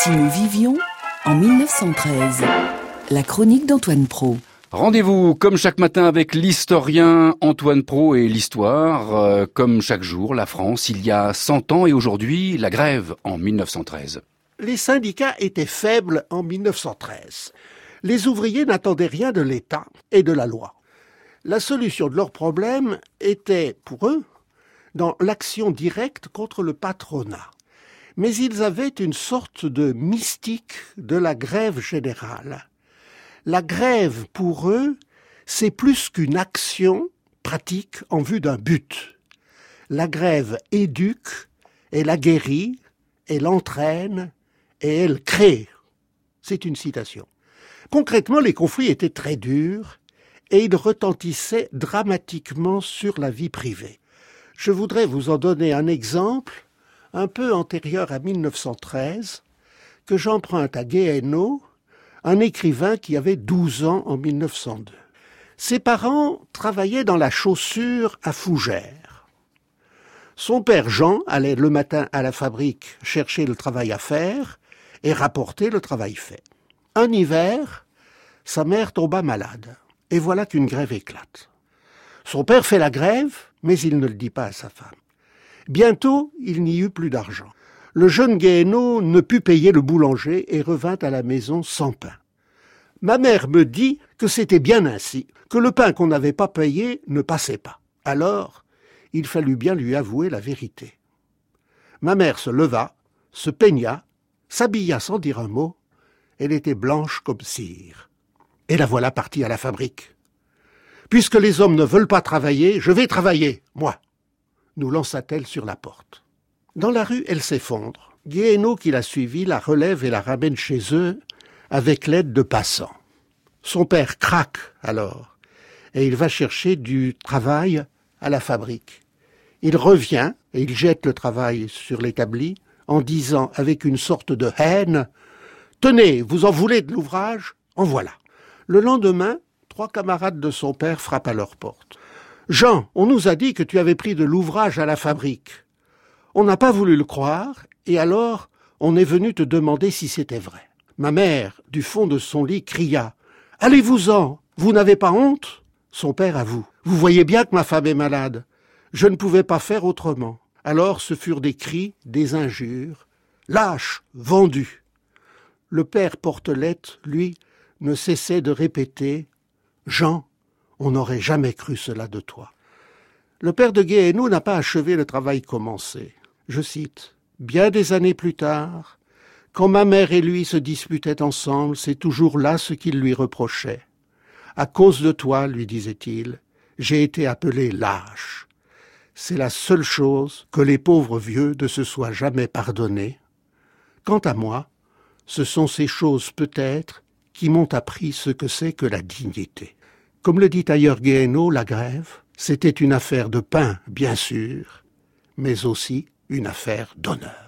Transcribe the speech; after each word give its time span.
Si 0.00 0.10
nous 0.10 0.30
vivions 0.30 0.76
en 1.24 1.34
1913, 1.34 2.44
la 3.10 3.22
chronique 3.24 3.66
d'Antoine 3.66 4.06
Pro. 4.06 4.36
Rendez-vous 4.70 5.34
comme 5.34 5.56
chaque 5.56 5.80
matin 5.80 6.04
avec 6.04 6.36
l'historien 6.36 7.34
Antoine 7.40 7.82
Pro 7.82 8.14
et 8.14 8.28
l'histoire. 8.28 9.16
Euh, 9.16 9.46
comme 9.52 9.82
chaque 9.82 10.04
jour, 10.04 10.36
la 10.36 10.46
France, 10.46 10.88
il 10.88 11.04
y 11.04 11.10
a 11.10 11.32
100 11.32 11.72
ans 11.72 11.86
et 11.86 11.92
aujourd'hui, 11.92 12.56
la 12.58 12.70
grève 12.70 13.16
en 13.24 13.38
1913. 13.38 14.22
Les 14.60 14.76
syndicats 14.76 15.34
étaient 15.40 15.66
faibles 15.66 16.24
en 16.30 16.44
1913. 16.44 17.52
Les 18.04 18.28
ouvriers 18.28 18.66
n'attendaient 18.66 19.06
rien 19.06 19.32
de 19.32 19.40
l'État 19.40 19.86
et 20.12 20.22
de 20.22 20.32
la 20.32 20.46
loi. 20.46 20.74
La 21.42 21.58
solution 21.58 22.06
de 22.06 22.14
leurs 22.14 22.30
problèmes 22.30 23.00
était, 23.20 23.76
pour 23.84 24.06
eux, 24.06 24.22
dans 24.94 25.16
l'action 25.18 25.72
directe 25.72 26.28
contre 26.28 26.62
le 26.62 26.72
patronat. 26.72 27.50
Mais 28.18 28.34
ils 28.34 28.64
avaient 28.64 28.88
une 28.88 29.12
sorte 29.12 29.64
de 29.64 29.92
mystique 29.92 30.74
de 30.96 31.14
la 31.14 31.36
grève 31.36 31.78
générale. 31.78 32.68
La 33.46 33.62
grève, 33.62 34.26
pour 34.32 34.68
eux, 34.70 34.98
c'est 35.46 35.70
plus 35.70 36.10
qu'une 36.10 36.36
action 36.36 37.08
pratique 37.44 37.98
en 38.10 38.20
vue 38.20 38.40
d'un 38.40 38.58
but. 38.58 39.16
La 39.88 40.08
grève 40.08 40.58
éduque, 40.72 41.48
elle 41.92 42.10
guérit, 42.18 42.80
elle 43.28 43.46
entraîne 43.46 44.32
et 44.80 44.96
elle 44.96 45.22
crée. 45.22 45.68
C'est 46.42 46.64
une 46.64 46.74
citation. 46.74 47.28
Concrètement, 47.88 48.40
les 48.40 48.52
conflits 48.52 48.88
étaient 48.88 49.10
très 49.10 49.36
durs 49.36 50.00
et 50.50 50.64
ils 50.64 50.74
retentissaient 50.74 51.68
dramatiquement 51.72 52.80
sur 52.80 53.20
la 53.20 53.30
vie 53.30 53.48
privée. 53.48 54.00
Je 54.56 54.72
voudrais 54.72 55.06
vous 55.06 55.30
en 55.30 55.38
donner 55.38 55.72
un 55.72 55.86
exemple 55.86 56.67
un 57.12 57.26
peu 57.26 57.52
antérieur 57.52 58.12
à 58.12 58.18
1913 58.18 59.42
que 60.06 60.16
j'emprunte 60.16 60.76
à 60.76 60.84
Guéhenno, 60.84 61.62
un 62.24 62.40
écrivain 62.40 62.96
qui 62.96 63.16
avait 63.16 63.36
12 63.36 63.84
ans 63.84 64.02
en 64.06 64.16
1902. 64.16 64.92
Ses 65.56 65.78
parents 65.78 66.40
travaillaient 66.52 67.04
dans 67.04 67.16
la 67.16 67.30
chaussure 67.30 68.18
à 68.22 68.32
Fougères. 68.32 69.26
Son 70.36 70.62
père 70.62 70.88
Jean 70.88 71.20
allait 71.26 71.56
le 71.56 71.68
matin 71.68 72.08
à 72.12 72.22
la 72.22 72.32
fabrique 72.32 72.96
chercher 73.02 73.44
le 73.44 73.56
travail 73.56 73.90
à 73.90 73.98
faire 73.98 74.60
et 75.02 75.12
rapporter 75.12 75.68
le 75.68 75.80
travail 75.80 76.14
fait. 76.14 76.42
Un 76.94 77.10
hiver, 77.12 77.86
sa 78.44 78.64
mère 78.64 78.92
tomba 78.92 79.22
malade, 79.22 79.76
et 80.10 80.18
voilà 80.18 80.46
qu'une 80.46 80.66
grève 80.66 80.92
éclate. 80.92 81.48
Son 82.24 82.44
père 82.44 82.66
fait 82.66 82.78
la 82.78 82.90
grève, 82.90 83.36
mais 83.62 83.78
il 83.78 83.98
ne 83.98 84.06
le 84.06 84.14
dit 84.14 84.30
pas 84.30 84.44
à 84.44 84.52
sa 84.52 84.68
femme. 84.68 84.94
Bientôt, 85.68 86.32
il 86.40 86.64
n'y 86.64 86.78
eut 86.78 86.90
plus 86.90 87.10
d'argent. 87.10 87.52
Le 87.92 88.08
jeune 88.08 88.38
Guéhenno 88.38 89.02
ne 89.02 89.20
put 89.20 89.42
payer 89.42 89.70
le 89.70 89.82
boulanger 89.82 90.56
et 90.56 90.62
revint 90.62 90.96
à 91.02 91.10
la 91.10 91.22
maison 91.22 91.62
sans 91.62 91.92
pain. 91.92 92.14
Ma 93.02 93.18
mère 93.18 93.48
me 93.48 93.64
dit 93.64 93.98
que 94.16 94.26
c'était 94.26 94.60
bien 94.60 94.86
ainsi, 94.86 95.26
que 95.50 95.58
le 95.58 95.70
pain 95.70 95.92
qu'on 95.92 96.06
n'avait 96.06 96.32
pas 96.32 96.48
payé 96.48 97.02
ne 97.06 97.22
passait 97.22 97.58
pas. 97.58 97.80
Alors, 98.04 98.64
il 99.12 99.26
fallut 99.26 99.56
bien 99.56 99.74
lui 99.74 99.94
avouer 99.94 100.30
la 100.30 100.40
vérité. 100.40 100.98
Ma 102.00 102.14
mère 102.14 102.38
se 102.38 102.50
leva, 102.50 102.96
se 103.32 103.50
peigna, 103.50 104.04
s'habilla 104.48 105.00
sans 105.00 105.18
dire 105.18 105.38
un 105.38 105.48
mot. 105.48 105.76
Elle 106.38 106.52
était 106.52 106.74
blanche 106.74 107.20
comme 107.20 107.40
cire. 107.42 108.08
Et 108.68 108.76
la 108.76 108.86
voilà 108.86 109.10
partie 109.10 109.44
à 109.44 109.48
la 109.48 109.58
fabrique. 109.58 110.14
Puisque 111.10 111.34
les 111.34 111.60
hommes 111.60 111.74
ne 111.74 111.84
veulent 111.84 112.06
pas 112.06 112.20
travailler, 112.20 112.80
je 112.80 112.92
vais 112.92 113.06
travailler, 113.06 113.62
moi, 113.74 113.98
nous 114.78 114.90
lança-t-elle 114.90 115.46
sur 115.46 115.64
la 115.64 115.76
porte. 115.76 116.24
Dans 116.76 116.90
la 116.90 117.04
rue, 117.04 117.24
elle 117.28 117.42
s'effondre. 117.42 118.12
Guéhenno, 118.26 118.76
qui 118.76 118.90
la 118.90 119.02
suivit, 119.02 119.44
la 119.44 119.58
relève 119.58 120.04
et 120.04 120.10
la 120.10 120.20
ramène 120.20 120.56
chez 120.56 120.80
eux 120.92 121.18
avec 121.70 122.06
l'aide 122.06 122.32
de 122.32 122.42
passants. 122.42 122.92
Son 123.62 123.84
père 123.84 124.18
craque 124.18 124.58
alors, 124.82 125.36
et 125.94 126.06
il 126.06 126.16
va 126.16 126.28
chercher 126.28 126.76
du 126.76 127.16
travail 127.22 127.84
à 128.20 128.30
la 128.30 128.40
fabrique. 128.40 129.02
Il 129.62 129.76
revient 129.76 130.32
et 130.54 130.62
il 130.62 130.74
jette 130.74 131.04
le 131.04 131.12
travail 131.12 131.68
sur 131.68 132.00
l'établi 132.00 132.54
en 132.86 133.00
disant 133.00 133.50
avec 133.54 133.84
une 133.84 133.96
sorte 133.98 134.32
de 134.32 134.50
haine 134.56 135.08
Tenez, 135.80 136.22
vous 136.22 136.44
en 136.44 136.50
voulez 136.50 136.82
de 136.82 136.92
l'ouvrage? 136.92 137.54
En 137.76 137.84
voilà. 137.84 138.12
Le 138.66 138.80
lendemain, 138.80 139.38
trois 139.68 139.88
camarades 139.88 140.40
de 140.40 140.50
son 140.50 140.74
père 140.74 141.00
frappent 141.00 141.28
à 141.28 141.34
leur 141.34 141.56
porte. 141.56 141.98
Jean, 142.48 142.88
on 142.94 143.04
nous 143.04 143.28
a 143.28 143.34
dit 143.34 143.52
que 143.52 143.62
tu 143.62 143.78
avais 143.78 143.94
pris 143.94 144.14
de 144.14 144.24
l'ouvrage 144.24 144.78
à 144.78 144.86
la 144.86 144.96
fabrique. 144.96 145.50
On 146.34 146.44
n'a 146.44 146.56
pas 146.56 146.72
voulu 146.72 146.96
le 146.96 147.04
croire, 147.04 147.66
et 147.84 147.98
alors 147.98 148.48
on 148.80 148.96
est 148.96 149.04
venu 149.04 149.34
te 149.34 149.42
demander 149.42 149.90
si 149.90 150.08
c'était 150.08 150.38
vrai. 150.38 150.62
Ma 150.96 151.12
mère, 151.12 151.60
du 151.70 151.82
fond 151.82 152.06
de 152.06 152.18
son 152.18 152.44
lit, 152.44 152.64
cria 152.64 153.14
Allez-vous-en 153.60 154.40
Vous 154.56 154.72
n'avez 154.72 154.96
pas 154.96 155.12
honte? 155.12 155.62
Son 155.90 156.14
père 156.14 156.38
avoue 156.38 156.66
Vous 156.84 156.96
voyez 156.96 157.24
bien 157.24 157.44
que 157.44 157.54
ma 157.54 157.64
femme 157.64 157.86
est 157.86 157.94
malade. 157.94 158.46
Je 158.92 159.08
ne 159.08 159.16
pouvais 159.16 159.42
pas 159.42 159.58
faire 159.58 159.84
autrement. 159.84 160.40
Alors 160.64 161.02
ce 161.02 161.14
furent 161.14 161.42
des 161.42 161.54
cris, 161.54 161.94
des 162.06 162.34
injures. 162.34 163.06
Lâche, 163.48 164.02
vendu. 164.14 164.84
Le 165.68 165.84
père 165.84 166.16
Portelette, 166.16 166.98
lui, 167.04 167.34
ne 167.80 167.94
cessait 167.94 168.40
de 168.40 168.50
répéter 168.50 169.28
Jean, 169.86 170.27
on 170.78 170.90
n'aurait 170.92 171.20
jamais 171.20 171.52
cru 171.52 171.76
cela 171.76 172.08
de 172.08 172.20
toi. 172.20 172.52
Le 173.40 173.52
père 173.52 173.72
de 173.72 173.82
Guéhenno 173.82 174.28
n'a 174.28 174.40
pas 174.40 174.56
achevé 174.56 174.96
le 174.96 175.04
travail 175.04 175.42
commencé. 175.42 176.14
Je 176.48 176.60
cite 176.60 177.14
Bien 177.38 177.70
des 177.70 177.92
années 177.92 178.14
plus 178.14 178.34
tard, 178.34 178.98
quand 179.52 179.68
ma 179.68 179.84
mère 179.84 180.12
et 180.12 180.20
lui 180.20 180.44
se 180.44 180.56
disputaient 180.56 181.22
ensemble, 181.22 181.76
c'est 181.76 181.94
toujours 181.94 182.38
là 182.38 182.58
ce 182.58 182.74
qu'il 182.74 183.00
lui 183.00 183.14
reprochait. 183.14 183.82
À 184.56 184.66
cause 184.66 185.02
de 185.02 185.12
toi, 185.12 185.46
lui 185.46 185.66
disait-il, 185.66 186.40
j'ai 186.78 187.02
été 187.02 187.26
appelé 187.26 187.70
lâche. 187.70 188.48
C'est 189.14 189.36
la 189.36 189.50
seule 189.50 189.82
chose 189.82 190.46
que 190.50 190.60
les 190.60 190.78
pauvres 190.78 191.18
vieux 191.18 191.54
ne 191.60 191.68
se 191.68 191.84
soient 191.84 192.12
jamais 192.12 192.48
pardonnés. 192.48 193.18
Quant 194.04 194.18
à 194.18 194.34
moi, 194.34 194.68
ce 195.26 195.44
sont 195.44 195.66
ces 195.66 195.86
choses 195.86 196.30
peut-être 196.30 197.02
qui 197.32 197.50
m'ont 197.50 197.72
appris 197.72 198.12
ce 198.12 198.30
que 198.30 198.48
c'est 198.48 198.72
que 198.72 198.86
la 198.86 199.02
dignité. 199.02 199.76
Comme 200.22 200.40
le 200.40 200.48
dit 200.48 200.64
ailleurs 200.68 201.00
Guéhenno, 201.00 201.50
la 201.50 201.64
grève, 201.64 202.18
c'était 202.36 202.70
une 202.70 202.92
affaire 202.92 203.30
de 203.30 203.40
pain, 203.40 203.78
bien 203.86 204.14
sûr, 204.14 204.84
mais 205.36 205.64
aussi 205.64 206.06
une 206.28 206.46
affaire 206.46 206.94
d'honneur. 206.96 207.47